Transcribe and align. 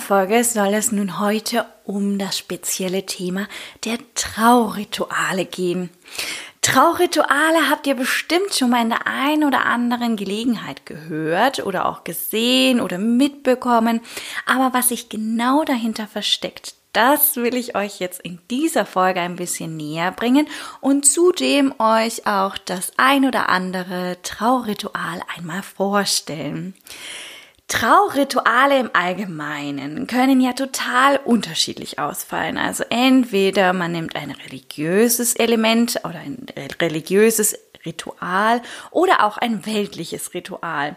Folge 0.00 0.42
soll 0.42 0.74
es 0.74 0.90
nun 0.90 1.20
heute 1.20 1.66
um 1.84 2.18
das 2.18 2.36
spezielle 2.36 3.06
Thema 3.06 3.46
der 3.84 3.98
Traurituale 4.14 5.44
gehen. 5.44 5.90
Traurituale 6.62 7.70
habt 7.70 7.86
ihr 7.86 7.94
bestimmt 7.94 8.54
schon 8.54 8.70
mal 8.70 8.82
in 8.82 8.90
der 8.90 9.06
einen 9.06 9.44
oder 9.44 9.64
anderen 9.64 10.16
Gelegenheit 10.16 10.84
gehört 10.84 11.64
oder 11.64 11.86
auch 11.86 12.04
gesehen 12.04 12.80
oder 12.80 12.98
mitbekommen. 12.98 14.00
Aber 14.46 14.74
was 14.74 14.88
sich 14.88 15.08
genau 15.08 15.64
dahinter 15.64 16.06
versteckt, 16.06 16.74
das 16.92 17.36
will 17.36 17.54
ich 17.54 17.76
euch 17.76 18.00
jetzt 18.00 18.20
in 18.20 18.40
dieser 18.50 18.84
Folge 18.84 19.20
ein 19.20 19.36
bisschen 19.36 19.76
näher 19.76 20.10
bringen 20.10 20.48
und 20.80 21.06
zudem 21.06 21.72
euch 21.78 22.26
auch 22.26 22.58
das 22.58 22.92
ein 22.96 23.24
oder 23.24 23.48
andere 23.48 24.18
Trauritual 24.22 25.22
einmal 25.36 25.62
vorstellen. 25.62 26.74
Traurituale 27.70 28.80
im 28.80 28.90
Allgemeinen 28.92 30.08
können 30.08 30.40
ja 30.40 30.54
total 30.54 31.20
unterschiedlich 31.24 32.00
ausfallen. 32.00 32.58
Also 32.58 32.82
entweder 32.90 33.72
man 33.72 33.92
nimmt 33.92 34.16
ein 34.16 34.32
religiöses 34.32 35.36
Element 35.36 36.00
oder 36.02 36.18
ein 36.18 36.46
religiöses 36.80 37.56
Ritual 37.86 38.60
oder 38.90 39.24
auch 39.24 39.38
ein 39.38 39.64
weltliches 39.66 40.34
Ritual. 40.34 40.96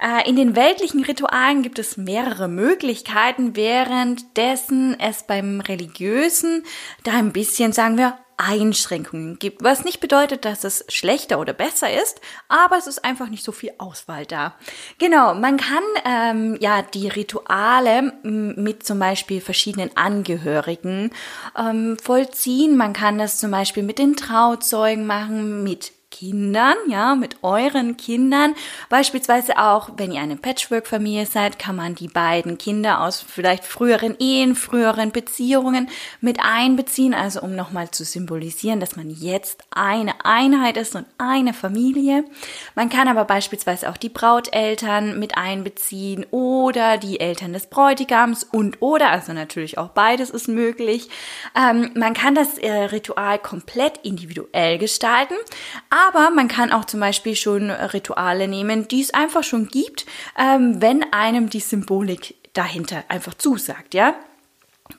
Äh, 0.00 0.28
in 0.28 0.36
den 0.36 0.56
weltlichen 0.56 1.04
Ritualen 1.04 1.62
gibt 1.62 1.78
es 1.78 1.98
mehrere 1.98 2.48
Möglichkeiten, 2.48 3.54
währenddessen 3.54 4.98
es 4.98 5.22
beim 5.22 5.60
religiösen 5.60 6.64
da 7.04 7.12
ein 7.12 7.32
bisschen, 7.32 7.72
sagen 7.74 7.98
wir, 7.98 8.18
Einschränkungen 8.36 9.38
gibt, 9.38 9.62
was 9.64 9.84
nicht 9.84 10.00
bedeutet, 10.00 10.44
dass 10.44 10.64
es 10.64 10.84
schlechter 10.88 11.40
oder 11.40 11.52
besser 11.52 11.92
ist, 11.92 12.20
aber 12.48 12.76
es 12.76 12.86
ist 12.86 13.04
einfach 13.04 13.28
nicht 13.28 13.44
so 13.44 13.52
viel 13.52 13.72
Auswahl 13.78 14.26
da. 14.26 14.54
Genau, 14.98 15.34
man 15.34 15.56
kann 15.56 15.82
ähm, 16.04 16.58
ja 16.60 16.82
die 16.82 17.08
Rituale 17.08 18.12
mit 18.22 18.84
zum 18.84 18.98
Beispiel 18.98 19.40
verschiedenen 19.40 19.96
Angehörigen 19.96 21.10
ähm, 21.56 21.96
vollziehen. 21.98 22.76
Man 22.76 22.92
kann 22.92 23.18
das 23.18 23.38
zum 23.38 23.50
Beispiel 23.50 23.82
mit 23.82 23.98
den 23.98 24.16
Trauzeugen 24.16 25.06
machen, 25.06 25.62
mit 25.62 25.92
Kindern, 26.10 26.76
ja, 26.88 27.14
mit 27.14 27.42
euren 27.42 27.96
Kindern. 27.96 28.54
Beispielsweise 28.88 29.58
auch, 29.58 29.90
wenn 29.96 30.12
ihr 30.12 30.20
eine 30.20 30.36
Patchwork-Familie 30.36 31.26
seid, 31.26 31.58
kann 31.58 31.76
man 31.76 31.94
die 31.94 32.08
beiden 32.08 32.58
Kinder 32.58 33.02
aus 33.02 33.20
vielleicht 33.20 33.64
früheren 33.64 34.16
Ehen, 34.18 34.54
früheren 34.54 35.10
Beziehungen 35.10 35.88
mit 36.20 36.38
einbeziehen, 36.40 37.12
also 37.12 37.42
um 37.42 37.56
nochmal 37.56 37.90
zu 37.90 38.04
symbolisieren, 38.04 38.80
dass 38.80 38.96
man 38.96 39.10
jetzt 39.10 39.64
eine 39.70 40.24
Einheit 40.24 40.76
ist 40.76 40.94
und 40.94 41.06
eine 41.18 41.52
Familie. 41.52 42.24
Man 42.74 42.88
kann 42.88 43.08
aber 43.08 43.24
beispielsweise 43.24 43.90
auch 43.90 43.96
die 43.96 44.08
Brauteltern 44.08 45.18
mit 45.18 45.36
einbeziehen 45.36 46.24
oder 46.30 46.98
die 46.98 47.20
Eltern 47.20 47.52
des 47.52 47.66
Bräutigams 47.66 48.44
und 48.44 48.80
oder, 48.80 49.10
also 49.10 49.32
natürlich 49.32 49.76
auch 49.76 49.88
beides 49.88 50.30
ist 50.30 50.48
möglich. 50.48 51.08
Ähm, 51.54 51.90
man 51.94 52.14
kann 52.14 52.34
das 52.34 52.58
äh, 52.58 52.70
Ritual 52.70 53.38
komplett 53.38 53.98
individuell 54.04 54.78
gestalten, 54.78 55.34
aber 55.90 56.05
man 56.30 56.48
kann 56.48 56.72
auch 56.72 56.84
zum 56.84 57.00
Beispiel 57.00 57.36
schon 57.36 57.70
Rituale 57.70 58.48
nehmen, 58.48 58.88
die 58.88 59.00
es 59.00 59.14
einfach 59.14 59.42
schon 59.42 59.68
gibt, 59.68 60.06
ähm, 60.38 60.80
wenn 60.80 61.12
einem 61.12 61.50
die 61.50 61.60
Symbolik 61.60 62.34
dahinter 62.52 63.04
einfach 63.08 63.34
zusagt, 63.34 63.94
ja. 63.94 64.14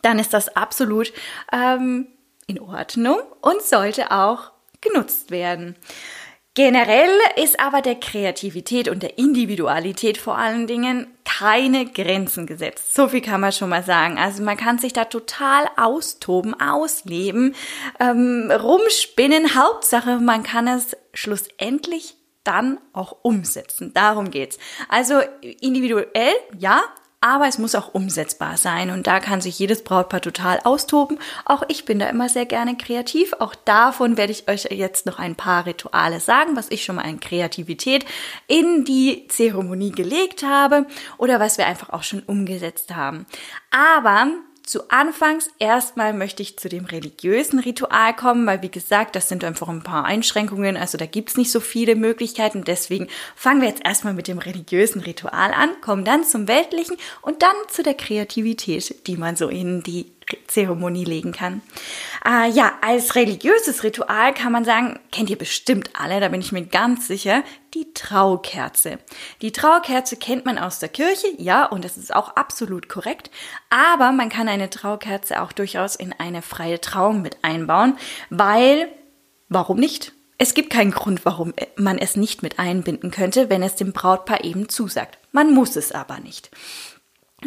Dann 0.01 0.19
ist 0.19 0.33
das 0.33 0.49
absolut 0.55 1.13
ähm, 1.51 2.07
in 2.45 2.59
Ordnung 2.59 3.19
und 3.41 3.61
sollte 3.61 4.11
auch 4.11 4.51
genutzt 4.81 5.31
werden. 5.31 5.75
Generell 6.57 7.11
ist 7.35 7.59
aber 7.59 7.83
der 7.83 7.93
Kreativität 7.93 8.87
und 8.87 9.03
der 9.03 9.19
Individualität 9.19 10.17
vor 10.17 10.39
allen 10.39 10.65
Dingen 10.65 11.05
keine 11.23 11.85
Grenzen 11.85 12.47
gesetzt. 12.47 12.95
So 12.95 13.09
viel 13.09 13.21
kann 13.21 13.41
man 13.41 13.51
schon 13.51 13.69
mal 13.69 13.83
sagen. 13.83 14.17
Also 14.17 14.41
man 14.41 14.57
kann 14.57 14.79
sich 14.79 14.91
da 14.91 15.05
total 15.05 15.69
austoben, 15.77 16.59
ausleben, 16.59 17.53
ähm, 17.99 18.49
rumspinnen. 18.49 19.53
Hauptsache, 19.53 20.17
man 20.17 20.41
kann 20.41 20.67
es 20.67 20.97
schlussendlich 21.13 22.15
dann 22.43 22.79
auch 22.91 23.17
umsetzen. 23.21 23.93
Darum 23.93 24.31
geht's. 24.31 24.57
Also 24.89 25.19
individuell, 25.61 26.33
ja, 26.57 26.81
aber 27.19 27.47
es 27.47 27.57
muss 27.57 27.73
auch 27.73 27.93
umsetzbar 27.93 28.57
sein 28.57 28.91
und 28.91 29.07
da 29.07 29.19
kann 29.19 29.41
sich 29.41 29.57
jedes 29.57 29.83
Brautpaar 29.83 30.21
total 30.21 30.59
austoben. 30.63 31.17
Auch 31.45 31.63
ich 31.67 31.85
bin 31.85 31.97
da 31.97 32.09
immer 32.09 32.29
sehr 32.29 32.45
gerne 32.45 32.77
kreativ. 32.77 33.33
Auch 33.39 33.55
davon 33.55 34.17
werde 34.17 34.31
ich 34.31 34.47
euch 34.47 34.65
jetzt 34.65 35.07
noch 35.07 35.17
ein 35.17 35.35
paar 35.35 35.65
Rituale 35.65 36.19
sagen, 36.19 36.55
was 36.55 36.69
ich 36.69 36.85
schon 36.85 36.97
mal 36.97 37.05
an 37.05 37.19
Kreativität 37.19 38.05
in 38.47 38.85
die 38.85 39.27
Zeremonie 39.29 39.91
gelegt 39.91 40.43
habe 40.43 40.85
oder 41.17 41.39
was 41.39 41.57
wir 41.57 41.65
einfach 41.65 41.89
auch 41.89 42.03
schon 42.03 42.21
umgesetzt 42.21 42.95
haben. 42.95 43.25
Aber 43.71 44.27
zu 44.67 44.89
Anfangs 44.89 45.49
erstmal 45.59 46.13
möchte 46.13 46.43
ich 46.43 46.59
zu 46.59 46.67
dem 46.67 46.85
religiösen 46.85 47.59
Ritual 47.59 48.13
kommen, 48.15 48.45
weil 48.45 48.61
wie 48.61 48.69
gesagt, 48.69 49.15
das 49.15 49.29
sind 49.29 49.43
einfach 49.43 49.69
ein 49.69 49.81
paar 49.81 50.03
Einschränkungen, 50.03 50.75
also 50.75 50.97
da 50.97 51.05
gibt's 51.05 51.37
nicht 51.37 51.51
so 51.51 51.59
viele 51.59 51.95
Möglichkeiten. 51.95 52.63
Deswegen 52.63 53.07
fangen 53.35 53.61
wir 53.61 53.69
jetzt 53.69 53.85
erstmal 53.85 54.13
mit 54.13 54.27
dem 54.27 54.39
religiösen 54.39 55.01
Ritual 55.01 55.53
an, 55.53 55.69
kommen 55.81 56.03
dann 56.03 56.25
zum 56.25 56.47
weltlichen 56.47 56.97
und 57.21 57.41
dann 57.41 57.55
zu 57.69 57.81
der 57.81 57.93
Kreativität, 57.93 59.07
die 59.07 59.15
man 59.15 59.37
so 59.37 59.47
in 59.47 59.83
die 59.83 60.16
Zeremonie 60.47 61.05
legen 61.05 61.31
kann. 61.31 61.61
Äh, 62.25 62.49
ja, 62.49 62.73
als 62.81 63.15
religiöses 63.15 63.83
Ritual 63.83 64.33
kann 64.33 64.51
man 64.51 64.65
sagen, 64.65 64.99
kennt 65.11 65.29
ihr 65.29 65.37
bestimmt 65.37 65.91
alle, 65.93 66.19
da 66.19 66.27
bin 66.29 66.41
ich 66.41 66.51
mir 66.51 66.65
ganz 66.65 67.07
sicher, 67.07 67.43
die 67.73 67.93
Traukerze. 67.93 68.99
Die 69.41 69.51
Traukerze 69.51 70.17
kennt 70.17 70.45
man 70.45 70.57
aus 70.57 70.79
der 70.79 70.89
Kirche, 70.89 71.27
ja, 71.37 71.65
und 71.65 71.85
das 71.85 71.97
ist 71.97 72.13
auch 72.15 72.35
absolut 72.35 72.89
korrekt, 72.89 73.29
aber 73.69 74.11
man 74.11 74.29
kann 74.29 74.49
eine 74.49 74.69
Traukerze 74.69 75.41
auch 75.41 75.51
durchaus 75.51 75.95
in 75.95 76.13
eine 76.13 76.41
freie 76.41 76.81
Trauung 76.81 77.21
mit 77.21 77.37
einbauen, 77.43 77.97
weil, 78.29 78.89
warum 79.49 79.77
nicht? 79.77 80.13
Es 80.39 80.53
gibt 80.53 80.69
keinen 80.69 80.91
Grund, 80.91 81.25
warum 81.25 81.53
man 81.77 81.97
es 81.97 82.15
nicht 82.15 82.43
mit 82.43 82.59
einbinden 82.59 83.09
könnte, 83.09 83.49
wenn 83.49 83.63
es 83.63 83.75
dem 83.75 83.91
Brautpaar 83.91 84.43
eben 84.43 84.69
zusagt. 84.69 85.17
Man 85.31 85.51
muss 85.53 85.75
es 85.75 85.91
aber 85.91 86.19
nicht. 86.19 86.51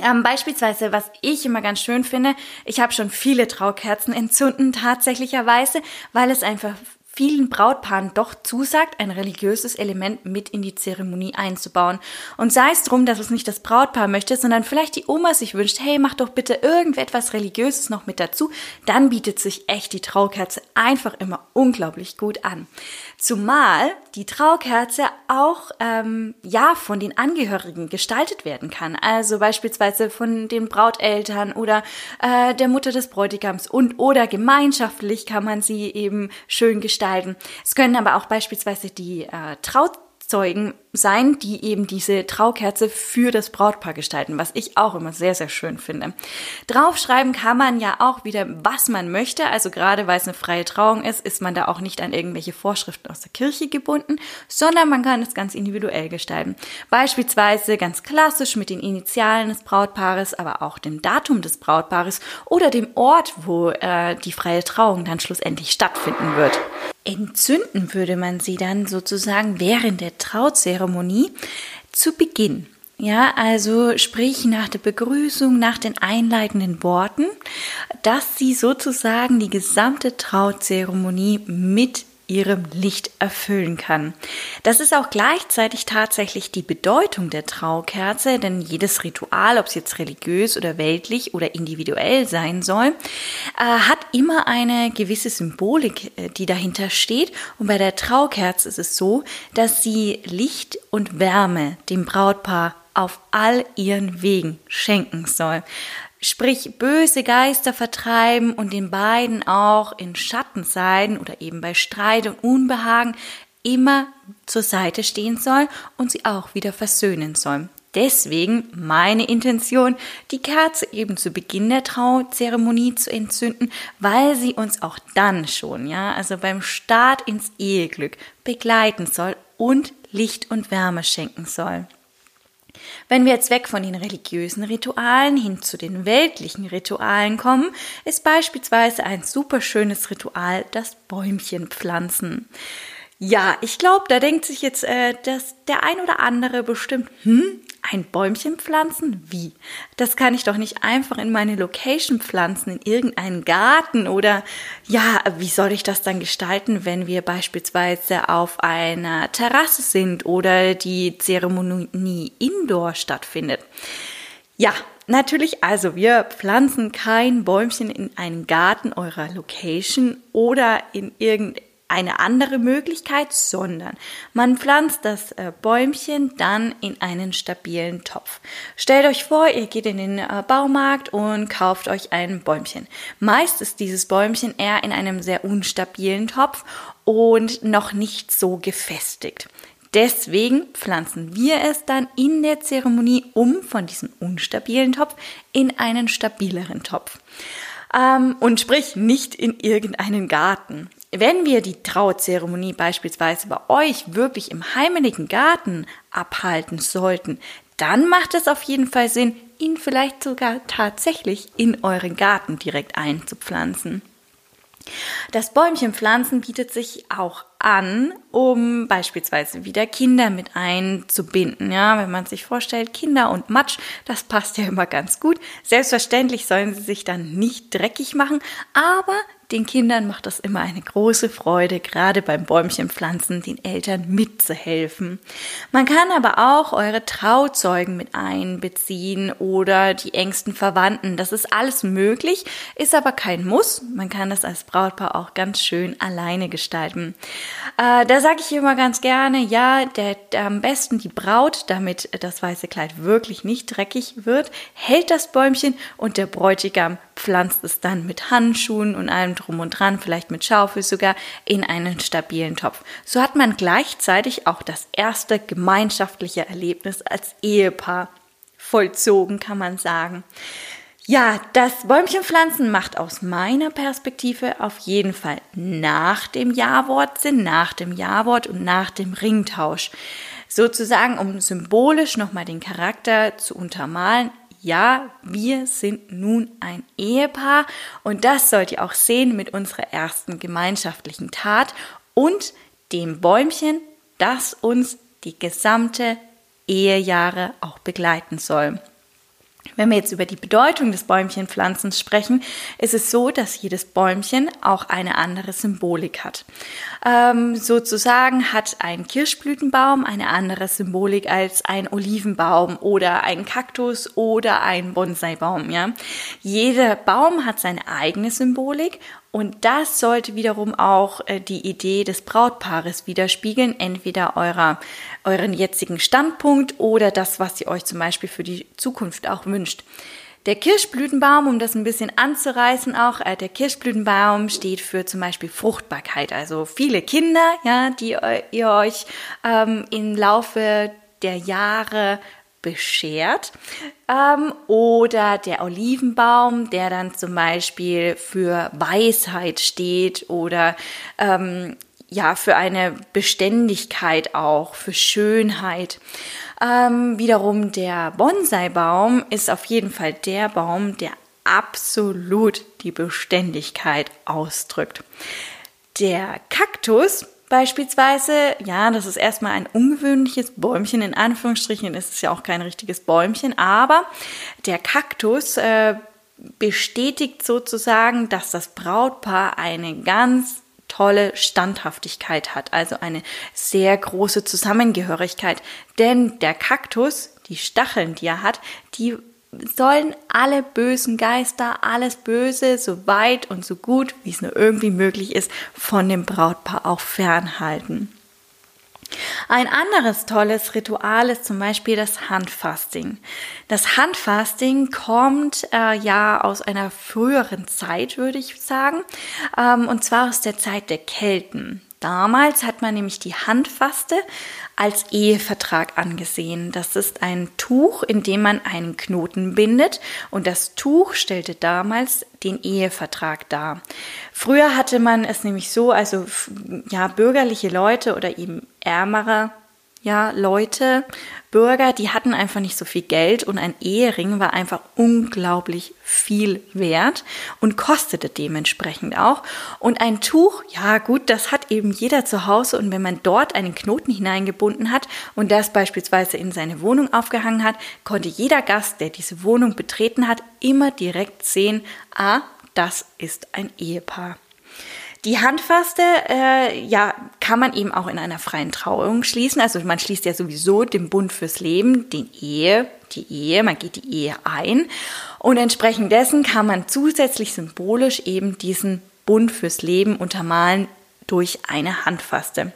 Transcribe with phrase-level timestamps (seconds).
[0.03, 2.35] Ähm, beispielsweise, was ich immer ganz schön finde,
[2.65, 6.75] ich habe schon viele Traukerzen entzünden tatsächlicherweise, weil es einfach
[7.21, 11.99] vielen Brautpaaren doch zusagt, ein religiöses Element mit in die Zeremonie einzubauen.
[12.39, 15.55] Und sei es drum, dass es nicht das Brautpaar möchte, sondern vielleicht die Oma sich
[15.55, 18.51] wünscht, hey, mach doch bitte irgendetwas Religiöses noch mit dazu,
[18.87, 22.67] dann bietet sich echt die Traukerze einfach immer unglaublich gut an.
[23.19, 28.97] Zumal die Traukerze auch ähm, ja von den Angehörigen gestaltet werden kann.
[28.97, 31.83] Also beispielsweise von den Brauteltern oder
[32.23, 37.10] äh, der Mutter des Bräutigams und oder gemeinschaftlich kann man sie eben schön gestalten.
[37.65, 39.99] Es können aber auch beispielsweise die äh, Traut
[40.31, 45.35] Zeugen sein, die eben diese Traukerze für das Brautpaar gestalten, was ich auch immer sehr,
[45.35, 46.15] sehr schön finde.
[46.69, 49.47] Draufschreiben kann man ja auch wieder, was man möchte.
[49.47, 52.53] Also gerade weil es eine freie Trauung ist, ist man da auch nicht an irgendwelche
[52.53, 56.55] Vorschriften aus der Kirche gebunden, sondern man kann es ganz individuell gestalten.
[56.91, 62.71] Beispielsweise ganz klassisch mit den Initialen des Brautpaares, aber auch dem Datum des Brautpaares oder
[62.71, 66.57] dem Ort, wo äh, die freie Trauung dann schlussendlich stattfinden wird.
[67.05, 71.33] Entzünden würde man sie dann sozusagen während der Trauzeremonie
[71.93, 72.67] zu Beginn.
[72.99, 77.25] Ja, also sprich nach der Begrüßung, nach den einleitenden Worten,
[78.03, 84.15] dass sie sozusagen die gesamte Trauzeremonie mit ihrem Licht erfüllen kann.
[84.63, 89.99] Das ist auch gleichzeitig tatsächlich die Bedeutung der Traukerze, denn jedes Ritual, ob es jetzt
[89.99, 92.95] religiös oder weltlich oder individuell sein soll,
[93.59, 97.33] äh, hat immer eine gewisse Symbolik, äh, die dahinter steht.
[97.59, 99.25] Und bei der Traukerze ist es so,
[99.55, 105.63] dass sie Licht und Wärme dem Brautpaar auf all ihren Wegen schenken soll
[106.21, 112.45] sprich böse Geister vertreiben und den beiden auch in Schattenseiten oder eben bei Streit und
[112.45, 113.17] Unbehagen
[113.63, 114.07] immer
[114.47, 117.69] zur Seite stehen soll und sie auch wieder versöhnen soll.
[117.95, 119.97] Deswegen meine Intention,
[120.31, 125.89] die Kerze eben zu Beginn der Trauzeremonie zu entzünden, weil sie uns auch dann schon,
[125.89, 131.87] ja, also beim Start ins Eheglück begleiten soll und Licht und Wärme schenken soll.
[133.09, 137.71] Wenn wir jetzt weg von den religiösen Ritualen hin zu den weltlichen Ritualen kommen,
[138.05, 142.49] ist beispielsweise ein super schönes Ritual das Bäumchen pflanzen.
[143.23, 147.61] Ja, ich glaube, da denkt sich jetzt äh, dass der ein oder andere bestimmt, hm,
[147.83, 149.23] ein Bäumchen pflanzen?
[149.29, 149.53] Wie?
[149.99, 154.43] Das kann ich doch nicht einfach in meine Location pflanzen, in irgendeinen Garten oder
[154.87, 160.75] ja, wie soll ich das dann gestalten, wenn wir beispielsweise auf einer Terrasse sind oder
[160.75, 163.61] die Zeremonie indoor stattfindet?
[164.57, 164.73] Ja,
[165.07, 172.21] natürlich, also wir pflanzen kein Bäumchen in einen Garten eurer Location oder in irgendeinem eine
[172.21, 173.97] andere Möglichkeit, sondern
[174.33, 178.41] man pflanzt das äh, Bäumchen dann in einen stabilen Topf.
[178.77, 182.87] Stellt euch vor, ihr geht in den äh, Baumarkt und kauft euch ein Bäumchen.
[183.19, 186.65] Meist ist dieses Bäumchen eher in einem sehr unstabilen Topf
[187.05, 189.49] und noch nicht so gefestigt.
[189.93, 195.17] Deswegen pflanzen wir es dann in der Zeremonie um von diesem unstabilen Topf
[195.53, 197.19] in einen stabileren Topf.
[197.93, 200.89] Ähm, und sprich nicht in irgendeinen Garten.
[201.13, 207.41] Wenn wir die Trauzeremonie beispielsweise bei euch wirklich im heimeligen Garten abhalten sollten,
[207.77, 212.97] dann macht es auf jeden Fall Sinn, ihn vielleicht sogar tatsächlich in euren Garten direkt
[212.97, 214.03] einzupflanzen.
[215.33, 221.73] Das Bäumchenpflanzen bietet sich auch an, um beispielsweise wieder Kinder mit einzubinden.
[221.73, 225.39] Ja, wenn man sich vorstellt, Kinder und Matsch, das passt ja immer ganz gut.
[225.63, 228.41] Selbstverständlich sollen sie sich dann nicht dreckig machen,
[228.73, 229.15] aber
[229.53, 235.19] den Kindern macht es immer eine große Freude, gerade beim Bäumchenpflanzen den Eltern mitzuhelfen.
[235.73, 241.17] Man kann aber auch eure Trauzeugen mit einbeziehen oder die engsten Verwandten.
[241.17, 242.45] Das ist alles möglich,
[242.77, 243.83] ist aber kein Muss.
[243.93, 247.17] Man kann das als Brautpaar auch ganz schön alleine gestalten.
[247.77, 252.11] Äh, da sage ich immer ganz gerne, ja, der, der, am besten die Braut, damit
[252.23, 257.81] das weiße Kleid wirklich nicht dreckig wird, hält das Bäumchen und der Bräutigam pflanzt es
[257.81, 262.57] dann mit Handschuhen und allem drum und dran, vielleicht mit Schaufel sogar, in einen stabilen
[262.57, 262.85] Topf.
[263.07, 268.11] So hat man gleichzeitig auch das erste gemeinschaftliche Erlebnis als Ehepaar
[268.59, 270.25] vollzogen, kann man sagen.
[271.11, 277.73] Ja, das Bäumchenpflanzen macht aus meiner Perspektive auf jeden Fall nach dem Ja-Wort Sinn, nach
[277.73, 279.91] dem Ja-Wort und nach dem Ringtausch.
[280.47, 284.31] Sozusagen, um symbolisch nochmal den Charakter zu untermalen,
[284.63, 287.67] ja, wir sind nun ein Ehepaar
[288.05, 291.75] und das sollt ihr auch sehen mit unserer ersten gemeinschaftlichen Tat
[292.15, 292.53] und
[292.93, 293.81] dem Bäumchen,
[294.19, 296.19] das uns die gesamte
[296.69, 298.79] Ehejahre auch begleiten soll.
[299.81, 302.43] Wenn wir jetzt über die Bedeutung des Bäumchenpflanzens sprechen,
[302.77, 306.45] ist es so, dass jedes Bäumchen auch eine andere Symbolik hat.
[307.07, 314.61] Ähm, sozusagen hat ein Kirschblütenbaum eine andere Symbolik als ein Olivenbaum oder ein Kaktus oder
[314.61, 315.71] ein Bonsaibaum.
[315.71, 315.95] Ja?
[316.43, 319.01] Jeder Baum hat seine eigene Symbolik
[319.33, 324.81] und das sollte wiederum auch äh, die Idee des Brautpaares widerspiegeln, entweder eurer,
[325.25, 329.85] euren jetzigen Standpunkt oder das, was ihr euch zum Beispiel für die Zukunft auch wünscht.
[330.47, 335.49] Der Kirschblütenbaum, um das ein bisschen anzureißen auch, äh, der Kirschblütenbaum steht für zum Beispiel
[335.49, 338.17] Fruchtbarkeit, also viele Kinder, ja, die
[338.51, 339.07] ihr euch
[339.45, 340.91] ähm, im Laufe
[341.23, 342.19] der Jahre
[342.63, 343.53] beschert.
[344.09, 350.77] Ähm, oder der Olivenbaum, der dann zum Beispiel für Weisheit steht oder
[351.19, 351.77] ähm,
[352.09, 356.01] ja, für eine Beständigkeit auch, für Schönheit.
[356.61, 361.13] Ähm, wiederum der Bonsai-Baum ist auf jeden Fall der Baum, der
[361.45, 365.03] absolut die Beständigkeit ausdrückt.
[365.99, 372.31] Der Kaktus Beispielsweise, ja, das ist erstmal ein ungewöhnliches Bäumchen, in Anführungsstrichen ist es ja
[372.31, 374.07] auch kein richtiges Bäumchen, aber
[374.67, 375.97] der Kaktus äh,
[376.61, 383.21] bestätigt sozusagen, dass das Brautpaar eine ganz tolle Standhaftigkeit hat, also eine
[383.53, 385.61] sehr große Zusammengehörigkeit.
[385.99, 388.61] Denn der Kaktus, die Stacheln, die er hat,
[388.95, 389.19] die
[389.77, 394.91] sollen alle bösen Geister, alles Böse, so weit und so gut, wie es nur irgendwie
[394.91, 398.13] möglich ist, von dem Brautpaar auch fernhalten.
[399.49, 403.19] Ein anderes tolles Ritual ist zum Beispiel das Handfasting.
[403.67, 409.03] Das Handfasting kommt äh, ja aus einer früheren Zeit, würde ich sagen,
[409.59, 411.83] ähm, und zwar aus der Zeit der Kelten.
[412.01, 414.17] Damals hat man nämlich die Handfaste
[414.75, 416.73] als Ehevertrag angesehen.
[416.73, 422.25] Das ist ein Tuch, in dem man einen Knoten bindet und das Tuch stellte damals
[422.43, 423.83] den Ehevertrag dar.
[424.33, 426.25] Früher hatte man es nämlich so, also
[426.91, 429.53] ja, bürgerliche Leute oder eben ärmere
[430.03, 431.05] ja, Leute,
[431.51, 436.63] Bürger, die hatten einfach nicht so viel Geld und ein Ehering war einfach unglaublich viel
[436.73, 437.23] wert
[437.61, 439.43] und kostete dementsprechend auch.
[439.79, 443.55] Und ein Tuch, ja gut, das hat eben jeder zu Hause und wenn man dort
[443.55, 449.01] einen Knoten hineingebunden hat und das beispielsweise in seine Wohnung aufgehangen hat, konnte jeder Gast,
[449.01, 451.83] der diese Wohnung betreten hat, immer direkt sehen,
[452.15, 452.41] ah,
[452.73, 454.39] das ist ein Ehepaar.
[455.25, 459.61] Die Handfaste, äh, ja, kann man eben auch in einer freien Trauung schließen.
[459.61, 463.97] Also man schließt ja sowieso den Bund fürs Leben, den Ehe, die Ehe, man geht
[463.97, 464.89] die Ehe ein.
[465.39, 470.89] Und entsprechend dessen kann man zusätzlich symbolisch eben diesen Bund fürs Leben untermalen
[471.27, 472.73] durch eine Handfaste.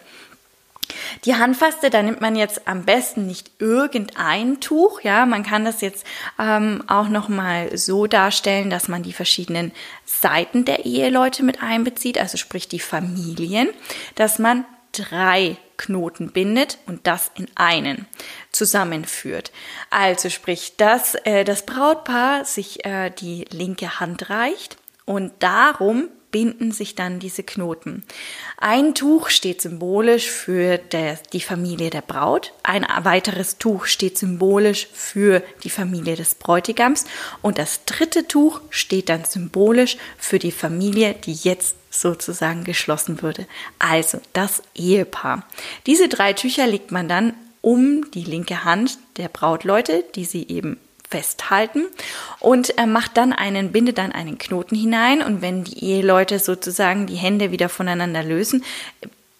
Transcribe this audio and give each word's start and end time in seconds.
Die 1.24 1.34
Handfaste, 1.34 1.90
da 1.90 2.02
nimmt 2.02 2.20
man 2.20 2.36
jetzt 2.36 2.66
am 2.66 2.84
besten 2.84 3.26
nicht 3.26 3.50
irgendein 3.58 4.60
Tuch, 4.60 5.00
ja, 5.00 5.26
man 5.26 5.42
kann 5.42 5.64
das 5.64 5.80
jetzt 5.80 6.06
ähm, 6.38 6.82
auch 6.86 7.08
noch 7.08 7.28
mal 7.28 7.76
so 7.76 8.06
darstellen, 8.06 8.70
dass 8.70 8.88
man 8.88 9.02
die 9.02 9.12
verschiedenen 9.12 9.72
Seiten 10.04 10.64
der 10.64 10.84
Eheleute 10.84 11.42
mit 11.42 11.62
einbezieht, 11.62 12.18
also 12.18 12.36
sprich 12.36 12.68
die 12.68 12.80
Familien, 12.80 13.68
dass 14.14 14.38
man 14.38 14.64
drei 14.92 15.56
Knoten 15.76 16.30
bindet 16.30 16.78
und 16.86 17.06
das 17.06 17.30
in 17.34 17.48
einen 17.56 18.06
zusammenführt. 18.52 19.50
Also 19.90 20.30
sprich, 20.30 20.76
dass 20.76 21.14
äh, 21.24 21.44
das 21.44 21.66
Brautpaar 21.66 22.44
sich 22.44 22.84
äh, 22.84 23.10
die 23.10 23.44
linke 23.50 23.98
Hand 23.98 24.30
reicht 24.30 24.76
und 25.04 25.32
darum 25.40 26.08
binden 26.34 26.72
sich 26.72 26.96
dann 26.96 27.20
diese 27.20 27.44
Knoten. 27.44 28.02
Ein 28.58 28.96
Tuch 28.96 29.28
steht 29.28 29.62
symbolisch 29.62 30.28
für 30.28 30.78
der, 30.78 31.16
die 31.32 31.40
Familie 31.40 31.90
der 31.90 32.00
Braut, 32.00 32.52
ein 32.64 32.84
weiteres 33.04 33.58
Tuch 33.58 33.86
steht 33.86 34.18
symbolisch 34.18 34.88
für 34.92 35.44
die 35.62 35.70
Familie 35.70 36.16
des 36.16 36.34
Bräutigams 36.34 37.04
und 37.40 37.56
das 37.56 37.84
dritte 37.84 38.26
Tuch 38.26 38.60
steht 38.70 39.10
dann 39.10 39.24
symbolisch 39.24 39.96
für 40.18 40.40
die 40.40 40.50
Familie, 40.50 41.14
die 41.14 41.34
jetzt 41.34 41.76
sozusagen 41.90 42.64
geschlossen 42.64 43.22
würde. 43.22 43.46
Also 43.78 44.20
das 44.32 44.60
Ehepaar. 44.74 45.46
Diese 45.86 46.08
drei 46.08 46.32
Tücher 46.32 46.66
legt 46.66 46.90
man 46.90 47.08
dann 47.08 47.34
um 47.60 48.10
die 48.10 48.24
linke 48.24 48.64
Hand 48.64 48.98
der 49.18 49.28
Brautleute, 49.28 50.04
die 50.16 50.24
sie 50.24 50.48
eben 50.48 50.80
festhalten 51.14 51.84
und 52.40 52.76
äh, 52.76 52.86
macht 52.86 53.16
dann 53.16 53.32
einen, 53.32 53.70
bindet 53.70 53.98
dann 53.98 54.10
einen 54.10 54.36
Knoten 54.36 54.74
hinein 54.74 55.22
und 55.22 55.42
wenn 55.42 55.62
die 55.62 55.84
Eheleute 55.84 56.40
sozusagen 56.40 57.06
die 57.06 57.14
Hände 57.14 57.52
wieder 57.52 57.68
voneinander 57.68 58.24
lösen, 58.24 58.64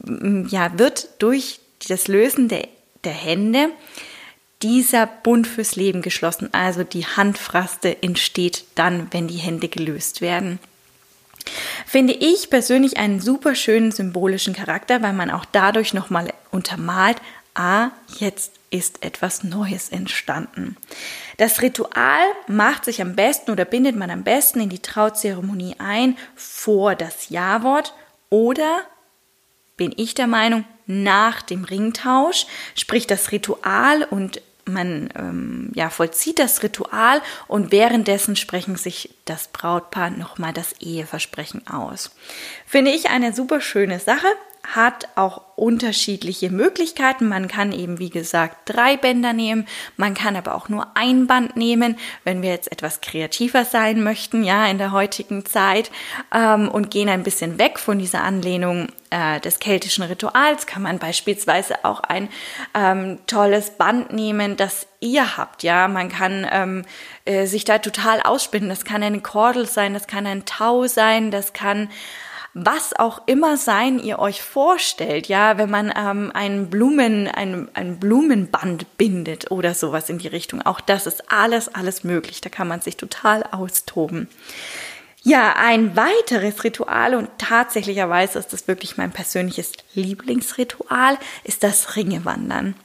ja, 0.07 0.79
wird 0.79 1.09
durch 1.19 1.59
das 1.89 2.07
Lösen 2.07 2.47
der, 2.49 2.69
der 3.03 3.13
Hände 3.13 3.71
dieser 4.63 5.07
Bund 5.07 5.49
fürs 5.49 5.75
Leben 5.75 6.01
geschlossen. 6.01 6.49
Also 6.53 6.85
die 6.85 7.07
Handfraste 7.07 8.01
entsteht 8.05 8.65
dann, 8.77 9.09
wenn 9.11 9.27
die 9.27 9.39
Hände 9.39 9.69
gelöst 9.69 10.21
werden. 10.21 10.61
Finde 11.87 12.13
ich 12.13 12.51
persönlich 12.51 12.99
einen 12.99 13.21
super 13.21 13.57
schönen 13.57 13.91
symbolischen 13.91 14.55
Charakter, 14.55 15.03
weil 15.03 15.13
man 15.13 15.31
auch 15.31 15.45
dadurch 15.45 15.93
nochmal 15.93 16.33
untermalt, 16.53 17.17
ah, 17.55 17.91
jetzt 18.21 18.53
ist 18.75 19.05
etwas 19.05 19.45
Neues 19.45 19.91
entstanden. 19.91 20.77
Das 21.37 21.63
Ritual 21.63 22.25
macht 22.49 22.85
sich 22.85 23.01
am 23.01 23.15
besten 23.15 23.53
oder 23.53 23.65
bindet 23.65 23.95
man 23.95 24.11
am 24.11 24.25
besten 24.25 24.59
in 24.59 24.69
die 24.69 24.81
Trauzeremonie 24.81 25.77
ein 25.79 26.19
vor 26.35 26.97
das 26.97 27.29
Ja-Wort 27.29 27.95
oder 28.31 28.81
bin 29.77 29.95
ich 29.97 30.15
der 30.15 30.27
Meinung, 30.27 30.65
nach 30.87 31.41
dem 31.41 31.65
Ringtausch, 31.65 32.47
sprich 32.75 33.07
das 33.07 33.31
Ritual 33.33 34.03
und 34.11 34.43
man 34.67 35.09
ähm, 35.17 35.71
ja, 35.75 35.89
vollzieht 35.89 36.39
das 36.41 36.63
Ritual 36.63 37.23
und 37.47 37.71
währenddessen 37.71 38.35
sprechen 38.35 38.77
sich 38.77 39.15
das 39.25 39.49
Brautpaar 39.49 40.11
nochmal 40.11 40.53
das 40.53 40.73
Eheversprechen 40.81 41.67
aus. 41.69 42.11
Finde 42.67 42.91
ich 42.91 43.09
eine 43.09 43.33
super 43.33 43.61
schöne 43.61 44.01
Sache 44.01 44.27
hat 44.65 45.09
auch 45.15 45.43
unterschiedliche 45.57 46.51
Möglichkeiten. 46.51 47.29
Man 47.29 47.49
kann 47.49 47.71
eben, 47.71 47.99
wie 47.99 48.11
gesagt, 48.11 48.57
drei 48.65 48.97
Bänder 48.97 49.33
nehmen. 49.33 49.67
Man 49.97 50.15
kann 50.15 50.37
aber 50.37 50.55
auch 50.55 50.69
nur 50.69 50.89
ein 50.95 51.27
Band 51.27 51.57
nehmen, 51.57 51.97
wenn 52.25 52.43
wir 52.43 52.51
jetzt 52.51 52.73
etwas 52.73 53.01
kreativer 53.01 53.65
sein 53.65 54.03
möchten, 54.03 54.43
ja, 54.43 54.67
in 54.67 54.79
der 54.79 54.93
heutigen 54.93 55.45
Zeit 55.45 55.91
ähm, 56.35 56.69
und 56.69 56.91
gehen 56.91 57.09
ein 57.09 57.23
bisschen 57.23 57.59
weg 57.59 57.79
von 57.79 57.99
dieser 57.99 58.23
Anlehnung 58.23 58.89
äh, 59.11 59.39
des 59.41 59.59
keltischen 59.61 60.05
Rituals. 60.05 60.67
Kann 60.67 60.83
man 60.83 60.99
beispielsweise 60.99 61.85
auch 61.85 62.01
ein 62.01 62.29
ähm, 62.75 63.19
tolles 63.27 63.71
Band 63.71 64.13
nehmen, 64.13 64.57
das 64.57 64.87
ihr 65.01 65.37
habt, 65.37 65.63
ja. 65.63 65.87
Man 65.87 66.09
kann 66.09 66.47
ähm, 66.51 66.85
äh, 67.27 67.47
sich 67.47 67.65
da 67.65 67.79
total 67.79 68.21
ausspinnen. 68.23 68.71
Das 68.71 68.85
kann 68.85 69.03
eine 69.03 69.21
Kordel 69.21 69.67
sein, 69.67 69.95
das 69.95 70.07
kann 70.07 70.27
ein 70.27 70.47
Tau 70.47 70.87
sein, 70.87 71.31
das 71.31 71.53
kann 71.53 71.91
was 72.55 72.95
auch 72.95 73.23
immer 73.27 73.57
sein 73.57 73.99
ihr 73.99 74.21
euch 74.21 74.41
vorstellt, 74.41 75.27
ja, 75.27 75.59
wenn 75.59 75.71
man 75.71 75.93
ähm, 75.97 76.31
einen 76.33 76.71
Blumen, 76.71 77.27
ein, 77.27 77.69
ein 77.75 77.99
Blumenband 77.99 78.97
bindet 78.97 79.51
oder 79.51 79.75
sowas 79.75 80.09
in 80.09 80.19
die 80.19 80.29
Richtung. 80.29 80.63
Auch 80.63 80.81
das 80.81 81.09
ist 81.09 81.33
alles, 81.33 81.75
alles 81.75 82.05
möglich. 82.05 82.41
Da 82.41 82.51
kann 82.51 82.69
man 82.69 82.81
sich 82.81 82.97
total 82.97 83.43
austoben. 83.51 84.29
Ja, 85.25 85.57
ein 85.57 85.97
weiteres 85.97 86.63
Ritual 86.63 87.17
und 87.17 87.29
tatsächlicherweise 87.39 88.39
ist 88.39 88.53
das 88.53 88.69
wirklich 88.69 88.99
mein 88.99 89.11
persönliches 89.11 89.73
Lieblingsritual, 89.95 91.19
ist 91.43 91.65
das 91.65 91.97
Ringewandern. 91.97 92.77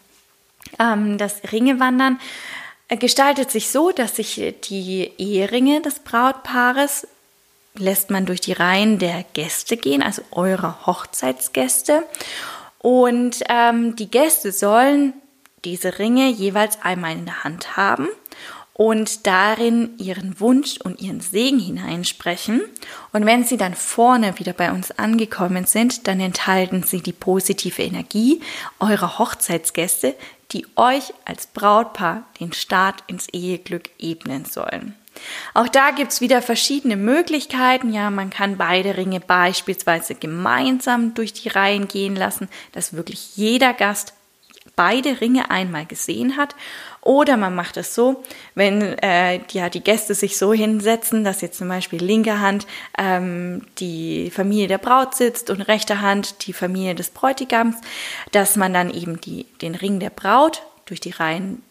Ähm, 0.79 1.19
das 1.19 1.41
Ringewandern 1.51 2.19
äh, 2.87 2.97
gestaltet 2.97 3.51
sich 3.51 3.69
so, 3.69 3.91
dass 3.91 4.15
sich 4.15 4.55
die 4.63 5.11
Eheringe 5.19 5.81
des 5.81 5.99
Brautpaares 5.99 7.07
lässt 7.79 8.09
man 8.09 8.25
durch 8.25 8.41
die 8.41 8.53
Reihen 8.53 8.99
der 8.99 9.25
Gäste 9.33 9.77
gehen, 9.77 10.03
also 10.03 10.21
eurer 10.31 10.85
Hochzeitsgäste. 10.85 12.03
Und 12.79 13.43
ähm, 13.49 13.95
die 13.95 14.09
Gäste 14.09 14.51
sollen 14.51 15.13
diese 15.65 15.99
Ringe 15.99 16.29
jeweils 16.29 16.81
einmal 16.81 17.13
in 17.13 17.25
der 17.25 17.43
Hand 17.43 17.75
haben 17.75 18.07
und 18.79 19.27
darin 19.27 19.97
ihren 19.97 20.39
Wunsch 20.39 20.77
und 20.81 21.01
ihren 21.01 21.19
Segen 21.19 21.59
hineinsprechen. 21.59 22.61
Und 23.11 23.25
wenn 23.25 23.43
sie 23.43 23.57
dann 23.57 23.73
vorne 23.73 24.39
wieder 24.39 24.53
bei 24.53 24.71
uns 24.71 24.91
angekommen 24.91 25.65
sind, 25.65 26.07
dann 26.07 26.21
enthalten 26.21 26.83
sie 26.83 27.01
die 27.01 27.11
positive 27.11 27.81
Energie 27.81 28.39
eurer 28.79 29.19
Hochzeitsgäste, 29.19 30.15
die 30.53 30.65
euch 30.77 31.13
als 31.25 31.47
Brautpaar 31.47 32.23
den 32.39 32.53
Start 32.53 33.03
ins 33.07 33.27
Eheglück 33.27 33.89
ebnen 33.99 34.45
sollen. 34.45 34.95
Auch 35.53 35.67
da 35.67 35.91
gibt's 35.91 36.21
wieder 36.21 36.41
verschiedene 36.41 36.95
Möglichkeiten. 36.95 37.93
Ja, 37.93 38.09
man 38.09 38.29
kann 38.29 38.57
beide 38.57 38.97
Ringe 38.97 39.19
beispielsweise 39.19 40.15
gemeinsam 40.15 41.13
durch 41.13 41.33
die 41.33 41.49
Reihen 41.49 41.87
gehen 41.87 42.15
lassen, 42.15 42.49
dass 42.71 42.93
wirklich 42.93 43.35
jeder 43.35 43.73
Gast 43.73 44.13
beide 44.75 45.19
Ringe 45.19 45.51
einmal 45.51 45.85
gesehen 45.85 46.37
hat. 46.37 46.55
Oder 47.01 47.35
man 47.35 47.53
macht 47.53 47.75
es 47.75 47.95
so, 47.95 48.23
wenn 48.55 48.81
äh, 48.99 49.41
ja, 49.51 49.69
die 49.69 49.83
Gäste 49.83 50.15
sich 50.15 50.37
so 50.37 50.53
hinsetzen, 50.53 51.23
dass 51.23 51.41
jetzt 51.41 51.57
zum 51.57 51.67
Beispiel 51.67 52.01
linke 52.01 52.39
Hand 52.39 52.65
ähm, 52.97 53.65
die 53.79 54.31
Familie 54.31 54.67
der 54.67 54.77
Braut 54.77 55.15
sitzt 55.15 55.49
und 55.49 55.61
rechte 55.61 56.01
Hand 56.01 56.47
die 56.47 56.53
Familie 56.53 56.95
des 56.95 57.09
Bräutigams, 57.09 57.75
dass 58.31 58.55
man 58.55 58.73
dann 58.73 58.89
eben 58.89 59.19
die, 59.19 59.45
den 59.61 59.75
Ring 59.75 59.99
der 59.99 60.11
Braut 60.11 60.61
durch 60.85 60.99
die 61.01 61.11
Reihen 61.11 61.61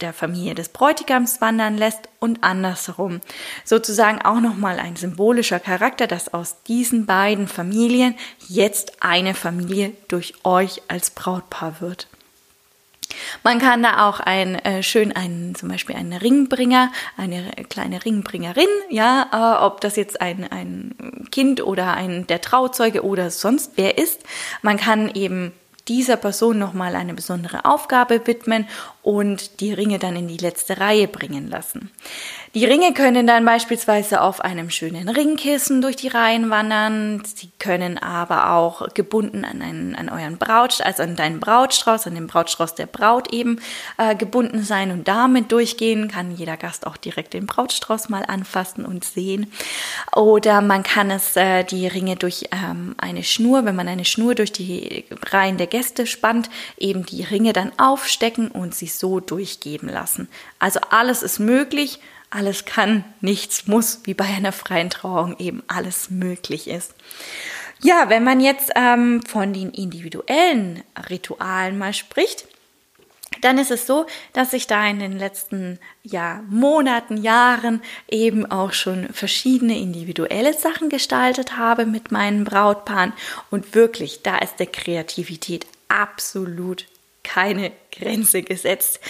der 0.00 0.12
Familie 0.12 0.54
des 0.54 0.68
Bräutigams 0.68 1.40
wandern 1.40 1.76
lässt 1.76 2.08
und 2.20 2.44
andersherum. 2.44 3.20
Sozusagen 3.64 4.22
auch 4.22 4.40
nochmal 4.40 4.78
ein 4.78 4.96
symbolischer 4.96 5.60
Charakter, 5.60 6.06
dass 6.06 6.32
aus 6.32 6.62
diesen 6.64 7.06
beiden 7.06 7.48
Familien 7.48 8.14
jetzt 8.46 9.02
eine 9.02 9.34
Familie 9.34 9.92
durch 10.08 10.34
euch 10.44 10.82
als 10.88 11.10
Brautpaar 11.10 11.80
wird. 11.80 12.08
Man 13.42 13.58
kann 13.58 13.82
da 13.82 14.08
auch 14.08 14.20
ein 14.20 14.56
äh, 14.56 14.82
schön 14.82 15.12
einen 15.12 15.54
zum 15.54 15.70
Beispiel 15.70 15.96
einen 15.96 16.12
Ringbringer, 16.12 16.92
eine 17.16 17.50
kleine 17.68 18.04
Ringbringerin, 18.04 18.68
ja, 18.90 19.28
äh, 19.32 19.64
ob 19.64 19.80
das 19.80 19.96
jetzt 19.96 20.20
ein 20.20 20.44
ein 20.50 21.26
Kind 21.30 21.62
oder 21.62 21.94
ein 21.94 22.26
der 22.26 22.40
Trauzeuge 22.40 23.02
oder 23.04 23.30
sonst 23.30 23.72
wer 23.76 23.98
ist. 23.98 24.22
Man 24.62 24.76
kann 24.76 25.10
eben 25.14 25.52
dieser 25.88 26.16
Person 26.16 26.58
nochmal 26.58 26.94
eine 26.94 27.14
besondere 27.14 27.64
Aufgabe 27.64 28.26
widmen 28.26 28.68
und 29.02 29.60
die 29.60 29.72
Ringe 29.72 29.98
dann 29.98 30.16
in 30.16 30.28
die 30.28 30.36
letzte 30.36 30.78
Reihe 30.78 31.08
bringen 31.08 31.48
lassen. 31.48 31.90
Die 32.54 32.64
Ringe 32.64 32.94
können 32.94 33.26
dann 33.26 33.44
beispielsweise 33.44 34.22
auf 34.22 34.40
einem 34.40 34.70
schönen 34.70 35.08
Ringkissen 35.08 35.82
durch 35.82 35.96
die 35.96 36.08
Reihen 36.08 36.48
wandern. 36.48 37.22
Sie 37.24 37.50
können 37.58 37.98
aber 37.98 38.52
auch 38.52 38.94
gebunden 38.94 39.44
an, 39.44 39.60
einen, 39.60 39.94
an 39.94 40.08
euren 40.08 40.38
Brautstrauß, 40.38 40.86
also 40.86 41.02
an 41.02 41.14
deinen 41.14 41.40
Brautstrauß, 41.40 42.06
an 42.06 42.14
den 42.14 42.26
Brautstrauß 42.26 42.74
der 42.74 42.86
Braut 42.86 43.34
eben 43.34 43.60
äh, 43.98 44.14
gebunden 44.14 44.62
sein 44.62 44.90
und 44.92 45.08
damit 45.08 45.52
durchgehen. 45.52 46.08
Kann 46.08 46.30
jeder 46.30 46.56
Gast 46.56 46.86
auch 46.86 46.96
direkt 46.96 47.34
den 47.34 47.44
Brautstrauß 47.44 48.08
mal 48.08 48.24
anfassen 48.26 48.86
und 48.86 49.04
sehen. 49.04 49.52
Oder 50.16 50.62
man 50.62 50.82
kann 50.82 51.10
es 51.10 51.36
äh, 51.36 51.64
die 51.64 51.86
Ringe 51.86 52.16
durch 52.16 52.46
ähm, 52.50 52.94
eine 52.96 53.24
Schnur, 53.24 53.66
wenn 53.66 53.76
man 53.76 53.88
eine 53.88 54.06
Schnur 54.06 54.34
durch 54.34 54.52
die 54.52 55.04
Reihen 55.30 55.58
der 55.58 55.66
Gäste 55.66 56.06
spannt, 56.06 56.48
eben 56.78 57.04
die 57.04 57.24
Ringe 57.24 57.52
dann 57.52 57.72
aufstecken 57.78 58.48
und 58.50 58.74
sie 58.74 58.86
so 58.86 59.20
durchgeben 59.20 59.90
lassen. 59.90 60.28
Also 60.58 60.80
alles 60.90 61.22
ist 61.22 61.40
möglich 61.40 62.00
alles 62.30 62.64
kann, 62.64 63.04
nichts 63.20 63.66
muss, 63.66 64.00
wie 64.04 64.14
bei 64.14 64.24
einer 64.24 64.52
freien 64.52 64.90
Trauung 64.90 65.36
eben 65.38 65.62
alles 65.66 66.10
möglich 66.10 66.68
ist. 66.68 66.94
Ja, 67.80 68.08
wenn 68.08 68.24
man 68.24 68.40
jetzt 68.40 68.72
ähm, 68.74 69.22
von 69.22 69.52
den 69.52 69.70
individuellen 69.70 70.82
Ritualen 71.08 71.78
mal 71.78 71.94
spricht, 71.94 72.46
dann 73.40 73.58
ist 73.58 73.70
es 73.70 73.86
so, 73.86 74.06
dass 74.32 74.52
ich 74.52 74.66
da 74.66 74.86
in 74.86 74.98
den 74.98 75.16
letzten 75.18 75.78
ja, 76.02 76.42
Monaten, 76.48 77.18
Jahren 77.18 77.82
eben 78.08 78.50
auch 78.50 78.72
schon 78.72 79.08
verschiedene 79.12 79.78
individuelle 79.78 80.54
Sachen 80.54 80.88
gestaltet 80.88 81.56
habe 81.56 81.86
mit 81.86 82.10
meinen 82.10 82.44
Brautpaaren 82.44 83.12
und 83.50 83.74
wirklich, 83.74 84.22
da 84.22 84.38
ist 84.38 84.56
der 84.58 84.66
Kreativität 84.66 85.66
absolut 85.88 86.86
keine 87.28 87.72
Grenze 87.92 88.42
gesetzt. 88.42 89.00